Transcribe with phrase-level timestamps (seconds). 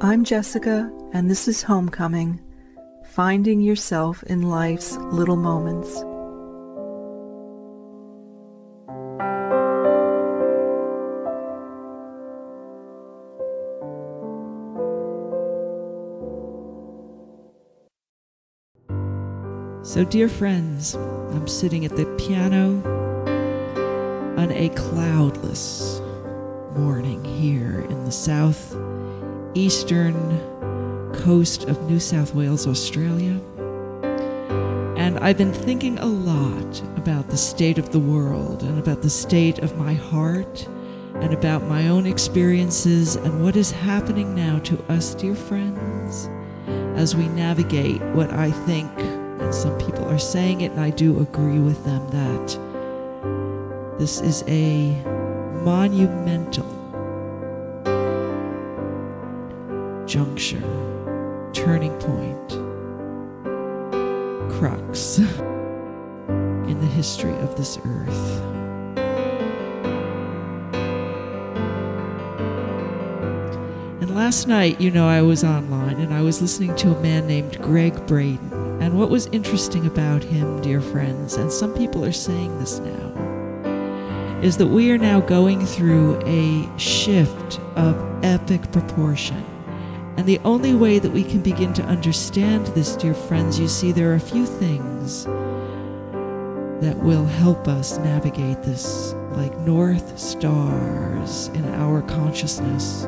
[0.00, 2.40] I'm Jessica, and this is Homecoming
[3.04, 5.92] Finding Yourself in Life's Little Moments.
[19.82, 22.84] So, dear friends, I'm sitting at the piano
[24.38, 26.00] on a cloudless
[26.76, 28.76] morning here in the south
[29.54, 30.40] eastern
[31.12, 33.40] coast of New South Wales, Australia.
[34.96, 39.10] And I've been thinking a lot about the state of the world and about the
[39.10, 40.66] state of my heart
[41.14, 46.28] and about my own experiences and what is happening now to us, dear friends,
[46.96, 51.20] as we navigate what I think, and some people are saying it, and I do
[51.20, 54.90] agree with them, that this is a
[55.64, 56.77] monumental
[60.08, 60.62] juncture,
[61.52, 62.48] turning point,
[64.50, 68.40] crux in the history of this earth.
[74.00, 77.26] And last night, you know, I was online and I was listening to a man
[77.26, 78.80] named Gregg Braden.
[78.80, 84.40] And what was interesting about him, dear friends, and some people are saying this now,
[84.40, 87.94] is that we are now going through a shift of
[88.24, 89.44] epic proportion
[90.18, 93.92] and the only way that we can begin to understand this, dear friends, you see,
[93.92, 95.26] there are a few things
[96.82, 103.04] that will help us navigate this like north stars in our consciousness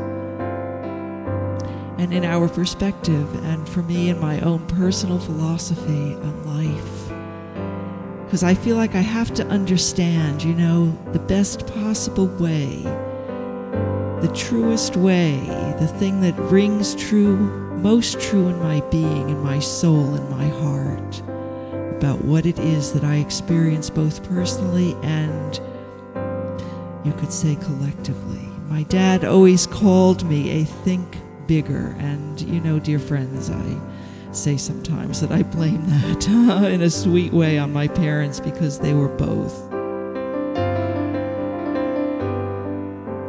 [1.99, 8.25] and in our perspective, and for me in my own personal philosophy on life.
[8.25, 12.85] Because I feel like I have to understand, you know, the best possible way
[14.21, 15.41] the truest way,
[15.79, 17.37] the thing that rings true,
[17.79, 21.21] most true in my being, in my soul, in my heart,
[21.97, 25.59] about what it is that I experience both personally and
[27.05, 28.47] you could say collectively.
[28.69, 31.17] My dad always called me a think
[31.47, 33.81] bigger, and you know, dear friends, I
[34.33, 36.29] say sometimes that I blame that
[36.71, 39.69] in a sweet way on my parents because they were both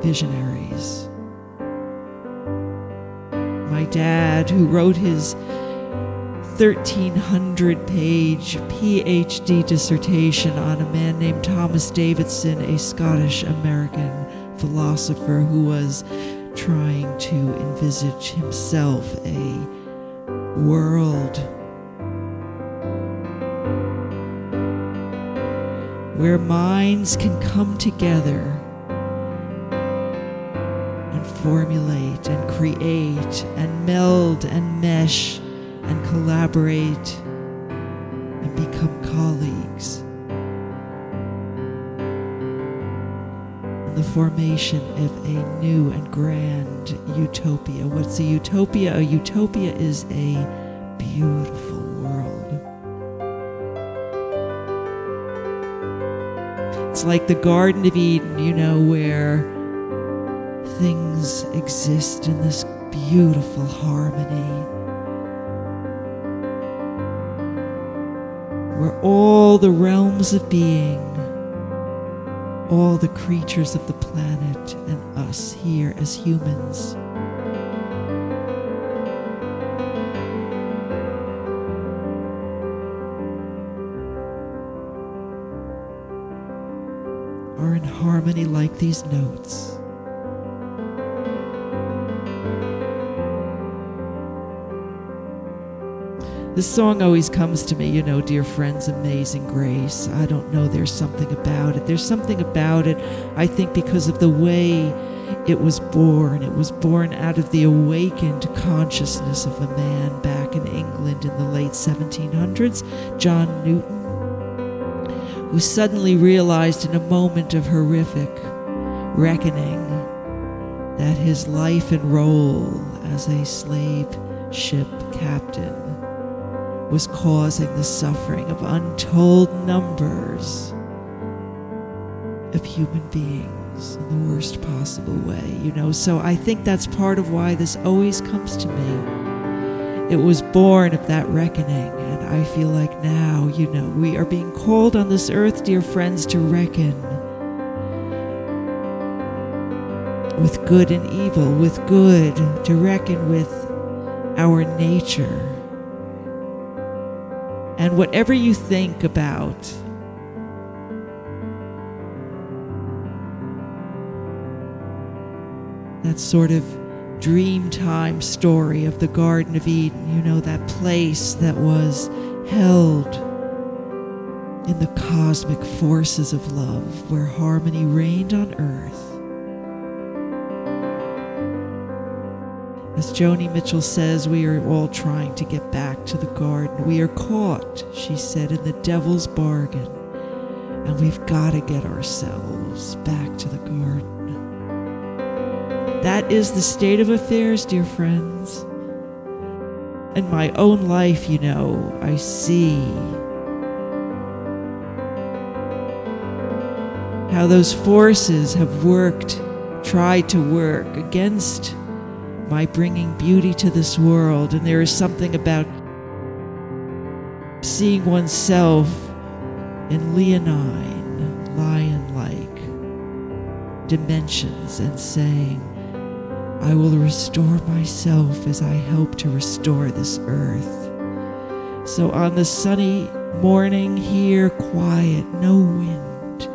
[0.03, 0.50] visionaries.
[3.81, 12.61] My dad, who wrote his 1,300 page PhD dissertation on a man named Thomas Davidson,
[12.61, 14.27] a Scottish American
[14.59, 16.03] philosopher who was
[16.55, 19.57] trying to envisage himself a
[20.59, 21.37] world
[26.19, 28.60] where minds can come together
[31.41, 35.40] formulate and create and meld and mesh
[35.84, 37.18] and collaborate
[37.69, 40.02] and become colleagues.
[43.88, 47.88] In the formation of a new and grand utopia.
[47.88, 48.97] What's a utopia?
[48.97, 50.35] A utopia is a
[51.00, 52.62] beautiful world.
[56.91, 59.60] It's like the Garden of Eden, you know, where
[60.81, 64.49] things exist in this beautiful harmony.
[68.81, 70.97] Where all the realms of being,
[72.71, 76.95] all the creatures of the planet, and us here as humans.
[87.59, 89.77] Are in harmony like these notes.
[96.53, 100.09] This song always comes to me, you know, dear friends, Amazing Grace.
[100.09, 101.88] I don't know, there's something about it.
[101.88, 102.97] There's something about it,
[103.38, 104.90] I think, because of the way
[105.47, 106.44] it was born.
[106.44, 111.37] It was born out of the awakened consciousness of a man back in England in
[111.37, 112.84] the late 1700s,
[113.17, 118.29] John Newton, who suddenly realized in a moment of horrific
[119.17, 119.87] reckoning
[120.97, 122.73] that his life and role
[123.05, 124.09] as a slave
[124.52, 125.91] ship captain
[126.91, 130.73] was causing the suffering of untold numbers
[132.53, 135.93] of human beings in the worst possible way, you know.
[135.93, 140.14] So I think that's part of why this always comes to me.
[140.14, 144.26] It was born of that reckoning, and I feel like now, you know, we are
[144.26, 147.02] being called on this earth, dear friends, to reckon
[150.41, 152.35] with good and evil, with good,
[152.66, 153.49] to reckon with
[154.37, 155.60] our nature.
[157.81, 159.59] And whatever you think about
[166.03, 166.61] that sort of
[167.17, 172.05] dreamtime story of the Garden of Eden, you know, that place that was
[172.51, 173.16] held
[174.69, 179.10] in the cosmic forces of love where harmony reigned on earth.
[183.01, 186.85] As Joni Mitchell says, we are all trying to get back to the garden.
[186.85, 189.87] We are caught, she said, in the devil's bargain,
[190.85, 194.35] and we've got to get ourselves back to the garden.
[196.03, 198.61] That is the state of affairs, dear friends.
[200.15, 202.75] In my own life, you know, I see
[207.33, 209.41] how those forces have worked,
[209.83, 211.75] tried to work against
[212.51, 214.53] my bringing beauty to this world.
[214.53, 215.65] And there is something about
[217.61, 218.87] seeing oneself
[219.89, 225.61] in leonine, lion like dimensions and saying,
[226.61, 230.89] I will restore myself as I help to restore this earth.
[231.87, 233.09] So on the sunny
[233.41, 236.49] morning here, quiet, no wind,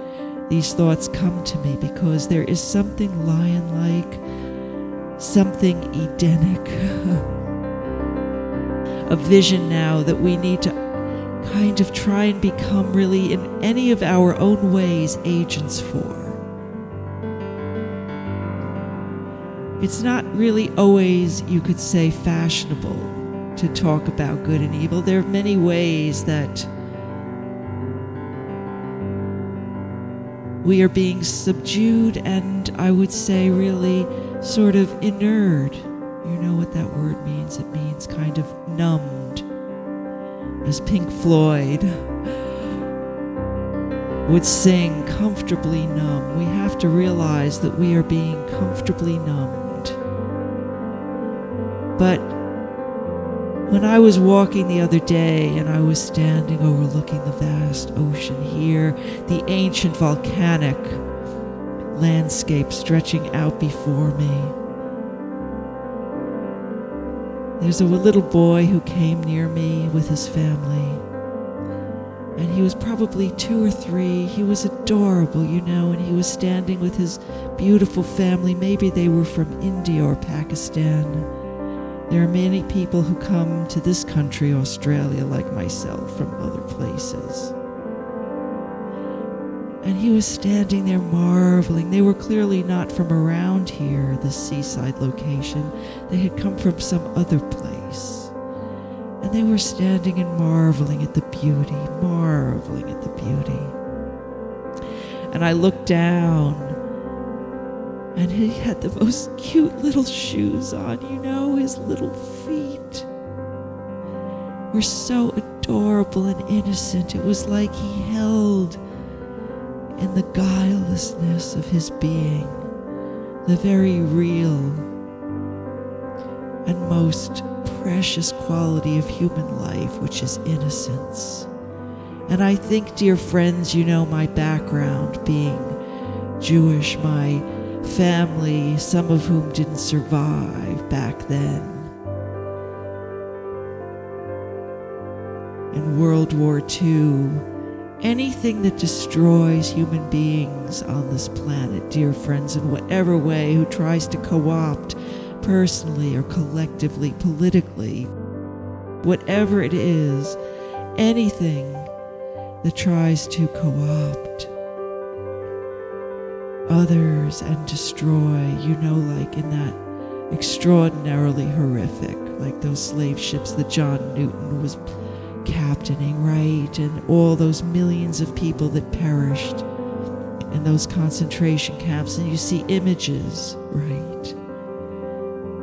[0.51, 4.26] these thoughts come to me because there is something lion like,
[5.19, 6.69] something Edenic,
[9.11, 10.71] a vision now that we need to
[11.53, 16.25] kind of try and become really, in any of our own ways, agents for.
[19.83, 25.03] It's not really always, you could say, fashionable to talk about good and evil.
[25.03, 26.67] There are many ways that
[30.65, 34.05] we are being subdued and I would say really
[34.47, 35.75] sort of inured.
[35.75, 37.59] You know what that word means?
[37.59, 39.45] It means kind of numbed.
[40.67, 41.83] As Pink Floyd
[44.31, 46.39] would sing, comfortably numb.
[46.39, 49.89] We have to realize that we are being comfortably numbed.
[51.99, 52.19] But
[53.71, 58.43] when I was walking the other day and I was standing overlooking the vast ocean
[58.43, 58.93] here,
[59.27, 60.79] the ancient volcanic
[61.99, 64.53] landscape stretching out before me,
[67.61, 71.03] there's a little boy who came near me with his family.
[72.39, 74.27] And he was probably two or three.
[74.27, 77.19] He was adorable, you know, and he was standing with his
[77.57, 78.55] beautiful family.
[78.55, 81.25] Maybe they were from India or Pakistan
[82.09, 87.53] there are many people who come to this country, Australia, like myself, from other places.
[89.87, 91.93] And he was standing there marveling.
[91.93, 95.71] They were clearly not from around here, the seaside location.
[96.11, 98.29] They had come from some other place.
[99.23, 103.63] And they were standing and marveling at the beauty, marveling at the beauty.
[105.33, 106.55] And I looked down
[108.17, 113.07] and he had the most cute little shoes on, you know, his little feet
[114.75, 117.15] were so adorable and innocent.
[117.15, 118.77] It was like he held
[119.99, 122.47] in the guilelessness of his being
[123.47, 124.59] the very real
[126.67, 127.45] and most
[127.81, 131.47] precious quality of human life, which is innocence.
[132.29, 135.61] And I think, dear friends, you know my background being
[136.41, 137.41] Jewish, my
[137.97, 141.63] family, some of whom didn't survive back then.
[145.73, 147.31] In World War II,
[148.07, 154.07] anything that destroys human beings on this planet, dear friends, in whatever way, who tries
[154.07, 154.95] to co opt
[155.43, 158.05] personally or collectively, politically,
[159.03, 160.37] whatever it is,
[160.97, 161.73] anything
[162.63, 163.71] that tries to co
[164.07, 164.47] opt
[166.71, 173.69] others and destroy, you know, like in that extraordinarily horrific, like those slave ships that
[173.69, 174.77] John Newton was
[175.47, 176.79] captaining, right?
[176.79, 179.61] And all those millions of people that perished
[180.53, 182.19] in those concentration camps.
[182.19, 184.33] And you see images, right?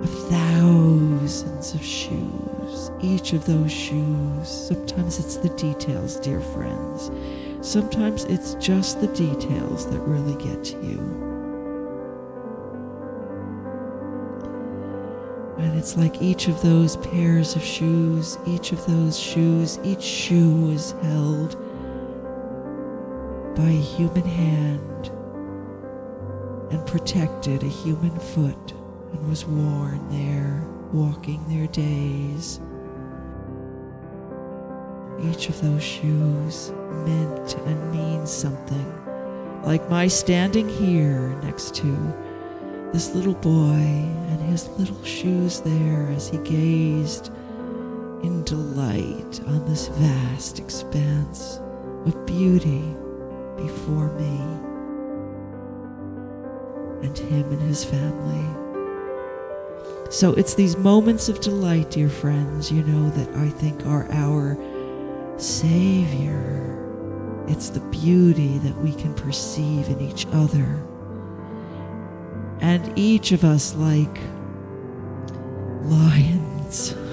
[0.03, 2.89] Of thousands of shoes.
[3.01, 7.11] Each of those shoes, sometimes it's the details, dear friends
[7.63, 11.22] Sometimes it's just the details that really get to you.
[15.83, 20.91] It's like each of those pairs of shoes, each of those shoes, each shoe is
[21.01, 21.57] held
[23.53, 25.11] by a human hand
[26.71, 28.71] and protected a human foot
[29.11, 32.61] and was worn there, walking their days.
[35.21, 36.71] Each of those shoes
[37.05, 42.32] meant and means something, like my standing here next to
[42.93, 47.29] this little boy and his little shoes there as he gazed
[48.21, 51.59] in delight on this vast expanse
[52.05, 52.83] of beauty
[53.57, 54.37] before me
[57.01, 58.45] and him and his family.
[60.11, 64.55] So it's these moments of delight, dear friends, you know, that I think are our
[65.37, 66.59] Savior.
[67.47, 70.79] It's the beauty that we can perceive in each other.
[72.63, 74.19] And each of us, like
[75.83, 76.93] lions,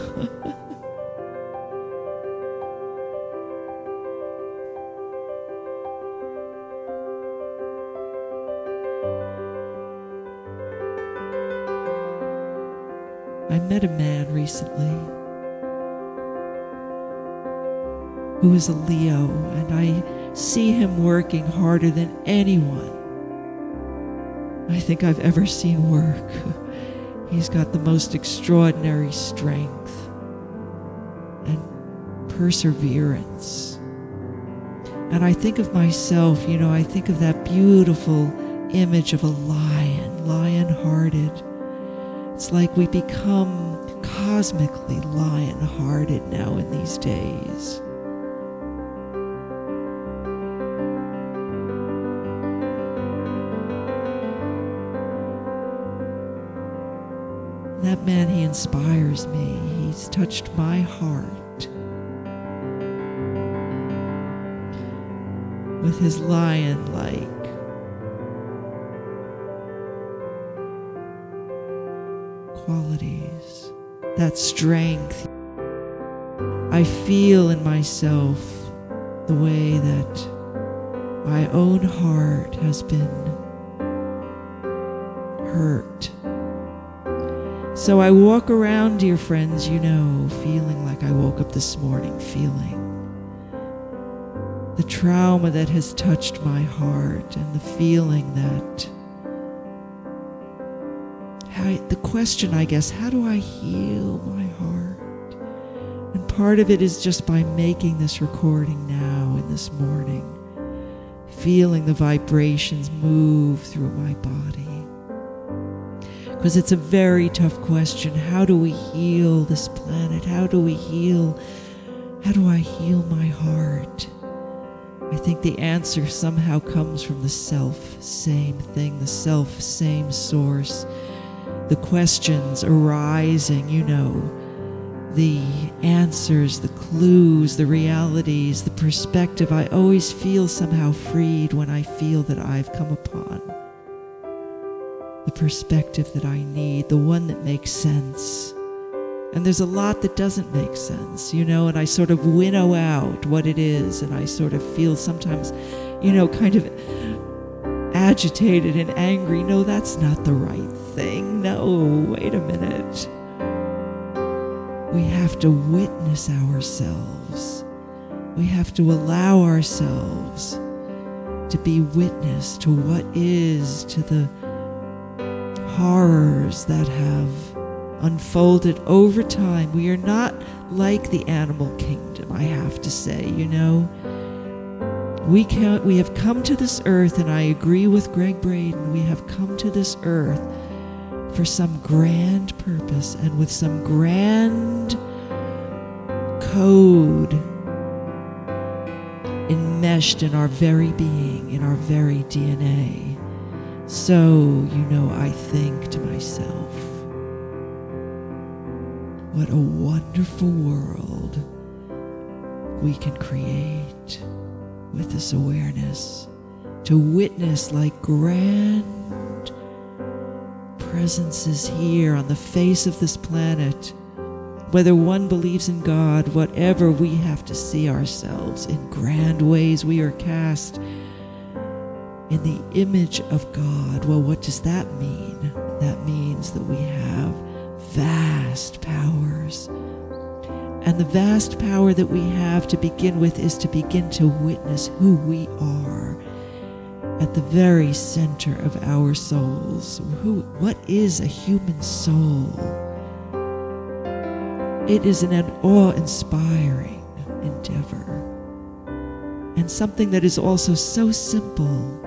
[13.50, 14.86] I met a man recently
[18.40, 22.99] who is a Leo, and I see him working harder than anyone
[24.70, 26.30] I think I've ever seen work.
[27.30, 30.08] He's got the most extraordinary strength
[31.46, 33.76] and perseverance.
[35.12, 38.32] And I think of myself, you know, I think of that beautiful
[38.72, 41.42] image of a lion, lion hearted
[42.40, 47.82] it's like we become cosmically lion hearted now in these days.
[58.00, 59.60] That man, he inspires me.
[59.76, 61.68] He's touched my heart
[65.82, 67.28] with his lion like
[72.64, 73.70] qualities,
[74.16, 75.28] that strength.
[76.70, 78.38] I feel in myself
[79.26, 83.26] the way that my own heart has been
[85.52, 86.09] hurt.
[87.80, 92.20] So I walk around, dear friends, you know, feeling like I woke up this morning,
[92.20, 92.76] feeling
[94.76, 98.86] the trauma that has touched my heart and the feeling that
[101.48, 105.00] how, the question, I guess, how do I heal my heart?
[106.12, 110.26] And part of it is just by making this recording now in this morning,
[111.30, 114.69] feeling the vibrations move through my body.
[116.40, 118.14] Because it's a very tough question.
[118.14, 120.24] How do we heal this planet?
[120.24, 121.38] How do we heal?
[122.24, 124.08] How do I heal my heart?
[125.12, 130.86] I think the answer somehow comes from the self same thing, the self same source
[131.68, 134.20] the questions arising, you know,
[135.14, 135.40] the
[135.82, 139.52] answers, the clues, the realities, the perspective.
[139.52, 143.59] I always feel somehow freed when I feel that I've come upon
[145.30, 148.52] the perspective that I need, the one that makes sense.
[149.32, 152.74] And there's a lot that doesn't make sense, you know, and I sort of winnow
[152.74, 155.52] out what it is, and I sort of feel sometimes,
[156.04, 156.66] you know, kind of
[157.94, 159.44] agitated and angry.
[159.44, 161.42] No, that's not the right thing.
[161.42, 163.08] No, wait a minute.
[164.92, 167.64] We have to witness ourselves.
[168.36, 170.54] We have to allow ourselves
[171.50, 174.28] to be witness to what is, to the
[175.76, 177.56] horrors that have
[178.04, 179.72] unfolded over time.
[179.72, 180.34] We are not
[180.70, 183.88] like the animal kingdom, I have to say, you know.
[185.26, 189.00] We, can, we have come to this earth, and I agree with Gregg Braden, we
[189.00, 190.40] have come to this earth
[191.34, 194.98] for some grand purpose and with some grand
[196.40, 197.32] code
[199.50, 203.09] enmeshed in our very being, in our very DNA.
[203.90, 206.72] So, you know, I think to myself,
[209.32, 211.36] what a wonderful world
[212.84, 214.22] we can create
[214.94, 216.28] with this awareness
[216.84, 219.50] to witness like grand
[220.78, 223.92] presences here on the face of this planet.
[224.70, 229.84] Whether one believes in God, whatever, we have to see ourselves in grand ways.
[229.84, 230.80] We are cast
[232.30, 234.04] in the image of God.
[234.04, 235.52] Well, what does that mean?
[235.80, 237.34] That means that we have
[237.92, 239.68] vast powers
[240.82, 244.88] and the vast power that we have to begin with is to begin to witness
[244.98, 246.20] who we are
[247.20, 250.00] at the very center of our souls.
[250.22, 252.48] Who, what is a human soul?
[254.88, 255.32] It is an
[255.62, 257.04] awe inspiring
[257.42, 258.26] endeavor
[259.56, 262.00] and something that is also so simple,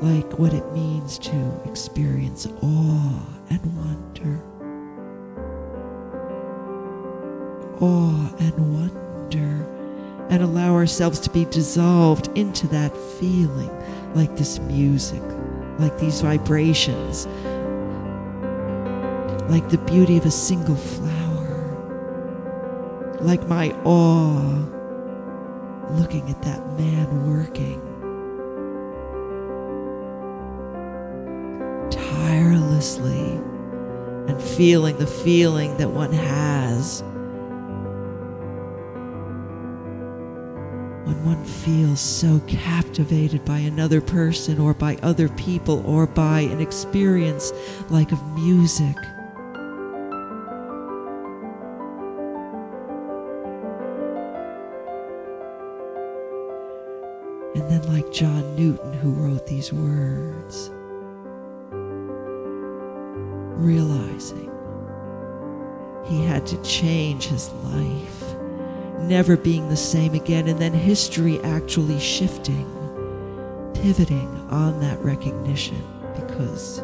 [0.00, 4.42] like what it means to experience awe and wonder.
[7.80, 9.66] Awe and wonder
[10.28, 13.70] and allow ourselves to be dissolved into that feeling,
[14.14, 15.22] like this music,
[15.78, 17.26] like these vibrations,
[19.48, 21.06] like the beauty of a single flower,
[23.20, 24.64] like my awe
[25.92, 27.85] looking at that man working.
[34.28, 37.02] And feeling the feeling that one has
[41.06, 46.60] when one feels so captivated by another person or by other people or by an
[46.60, 47.50] experience
[47.88, 48.96] like of music.
[57.54, 60.70] And then, like John Newton, who wrote these words,
[63.56, 64.50] realizing
[66.04, 68.16] he had to change his life
[69.00, 72.66] never being the same again, and then history actually shifting,
[73.74, 75.82] pivoting on that recognition.
[76.14, 76.80] Because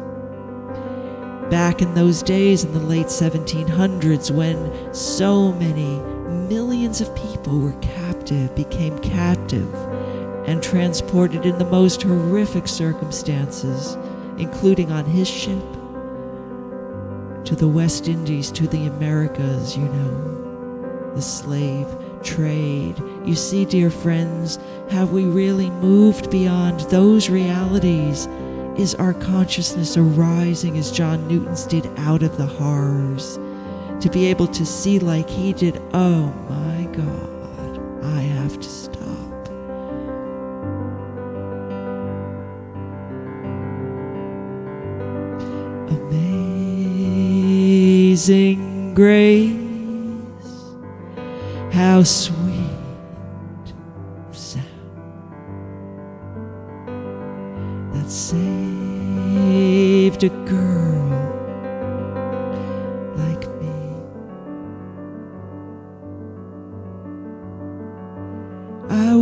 [1.49, 5.99] back in those days in the late 1700s when so many
[6.47, 9.73] millions of people were captive, became captive,
[10.47, 13.97] and transported in the most horrific circumstances,
[14.37, 15.63] including on his ship
[17.53, 21.85] to the West Indies, to the Americas, you know, the slave
[22.23, 22.95] trade.
[23.25, 24.57] You see, dear friends,
[24.89, 28.27] have we really moved beyond those realities?
[28.75, 33.35] Is our consciousness arising as John Newton's did out of the horrors?
[34.01, 38.93] To be able to see like he did, oh my God, I have to stop.
[48.13, 49.49] Amazing grace
[51.71, 53.73] how sweet
[54.31, 54.67] sound
[57.91, 58.43] that saved
[60.23, 61.09] a girl
[63.17, 63.73] like me.
[68.91, 69.15] I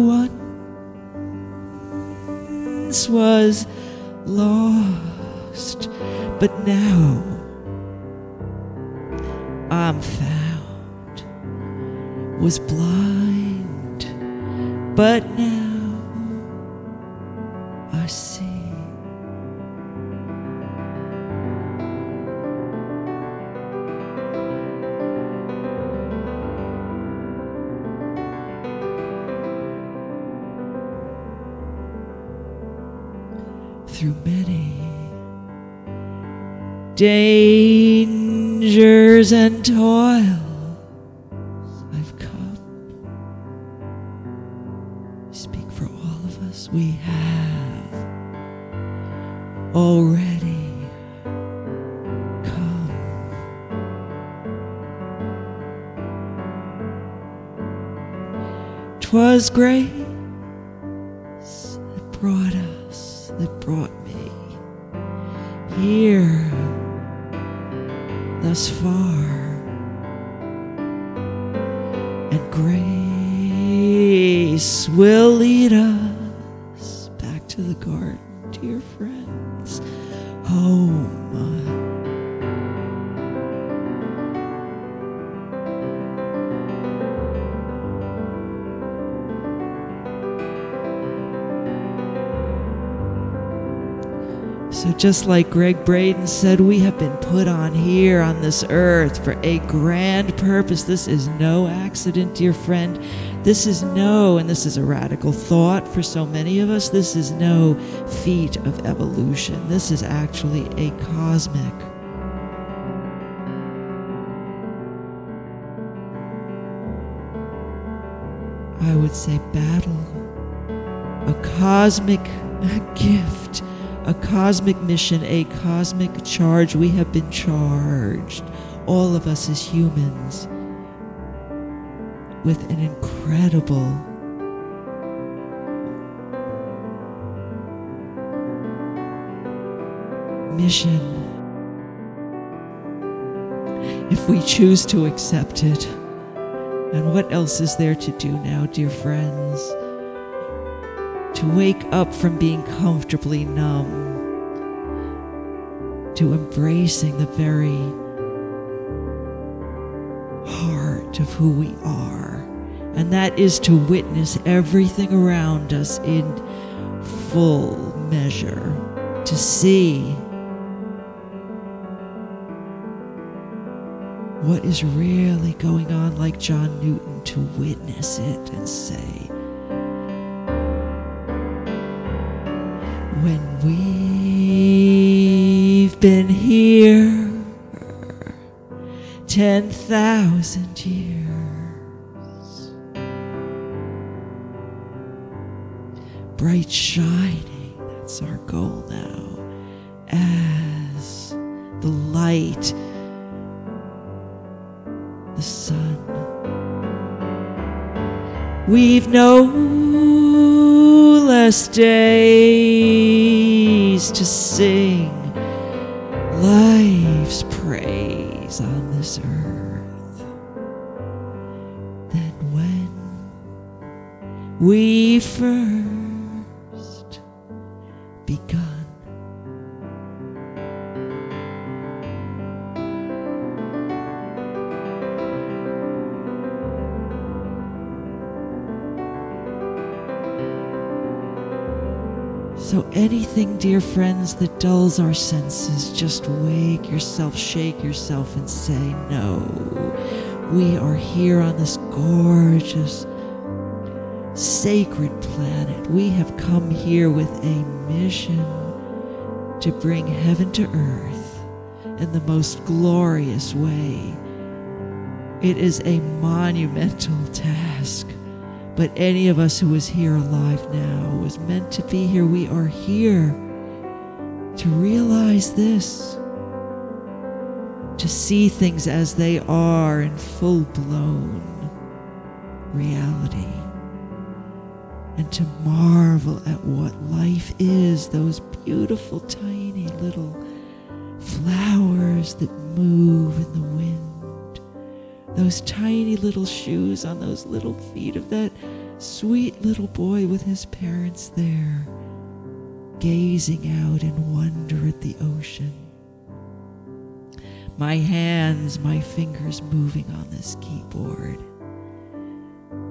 [2.83, 3.65] once was
[4.25, 5.89] lost,
[6.41, 7.30] but now
[9.71, 11.23] I'm found
[12.41, 14.05] was blind,
[14.97, 16.01] but now
[17.93, 18.41] I see.
[33.87, 34.81] Through many
[39.29, 40.39] and toil
[41.93, 42.57] I've come.
[45.29, 46.69] Speak for all of us.
[46.73, 47.93] We have
[49.75, 50.73] already
[52.43, 52.89] come.
[59.01, 59.91] Twas grace
[61.93, 64.31] that brought us, that brought me
[65.77, 66.50] here
[68.51, 69.23] thus far,
[72.31, 73.79] and grace
[74.89, 78.19] will lead us back to the garden,
[94.71, 99.23] So, just like Gregg Braden said, we have been put on here on this earth
[99.23, 100.83] for a grand purpose.
[100.83, 102.97] This is no accident, dear friend.
[103.43, 107.17] This is no, and this is a radical thought for so many of us, this
[107.17, 107.75] is no
[108.23, 109.67] feat of evolution.
[109.67, 111.73] This is actually a cosmic
[118.83, 119.99] I would say battle,
[121.27, 122.23] a cosmic
[122.95, 123.63] gift,
[124.05, 126.75] a cosmic mission, a cosmic charge.
[126.75, 128.43] We have been charged,
[128.85, 130.47] all of us as humans,
[132.43, 133.85] with an incredible
[140.55, 141.17] mission.
[144.11, 145.87] If we choose to accept it.
[146.93, 149.61] And what else is there to do now, dear friends?
[151.41, 153.89] To wake up from being comfortably numb,
[156.13, 157.79] to embracing the very
[160.45, 162.35] heart of who we are.
[162.93, 166.31] And that is to witness everything around us in
[167.31, 168.75] full measure,
[169.25, 170.11] to see
[174.43, 179.31] what is really going on, like John Newton, to witness it and say,
[183.63, 185.19] we've
[185.99, 187.29] been here
[189.27, 192.71] 10,000 years,
[196.37, 199.39] bright shining, that's our goal now,
[200.09, 201.29] as
[201.81, 202.73] the light
[205.35, 205.97] the sun.
[208.67, 209.80] We've no less
[211.49, 211.71] days
[214.11, 215.11] to sing
[216.39, 220.19] life's praise on this earth
[222.11, 222.89] than when
[224.59, 225.51] we first
[228.27, 228.70] begun.
[242.71, 248.79] So, anything, dear friends, that dulls our senses, just wake yourself, shake yourself, and say,
[249.09, 249.39] No,
[250.53, 253.05] we are here on this gorgeous,
[254.35, 255.85] sacred planet.
[255.87, 258.37] We have come here with a mission
[259.59, 261.39] to bring heaven to earth
[261.99, 264.15] in the most glorious way.
[265.41, 268.07] It is a monumental task.
[268.75, 272.25] But any of us who is here alive now was meant to be here.
[272.25, 273.29] We are here
[274.57, 276.17] to realize this,
[277.97, 281.41] to see things as they are in full blown
[282.73, 283.47] reality,
[285.17, 290.33] and to marvel at what life is those beautiful, tiny little
[291.19, 294.10] flowers that move in the wind
[295.35, 298.51] those tiny little shoes on those little feet of that
[298.99, 301.85] sweet little boy with his parents there,
[302.99, 305.73] gazing out in wonder at the ocean.
[307.77, 311.39] My hands, my fingers moving on this keyboard.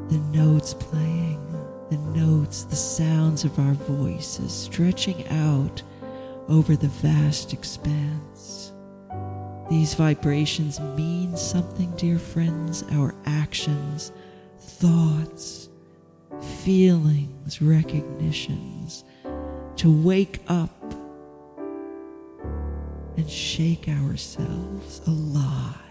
[0.09, 1.39] The notes playing,
[1.91, 5.83] the notes, the sounds of our voices stretching out
[6.49, 8.70] over the vast expanse.
[9.71, 12.83] These vibrations mean something, dear friends.
[12.91, 14.11] Our actions,
[14.59, 15.69] thoughts,
[16.65, 19.05] feelings, recognitions.
[19.77, 20.93] To wake up
[23.17, 25.90] and shake ourselves alive.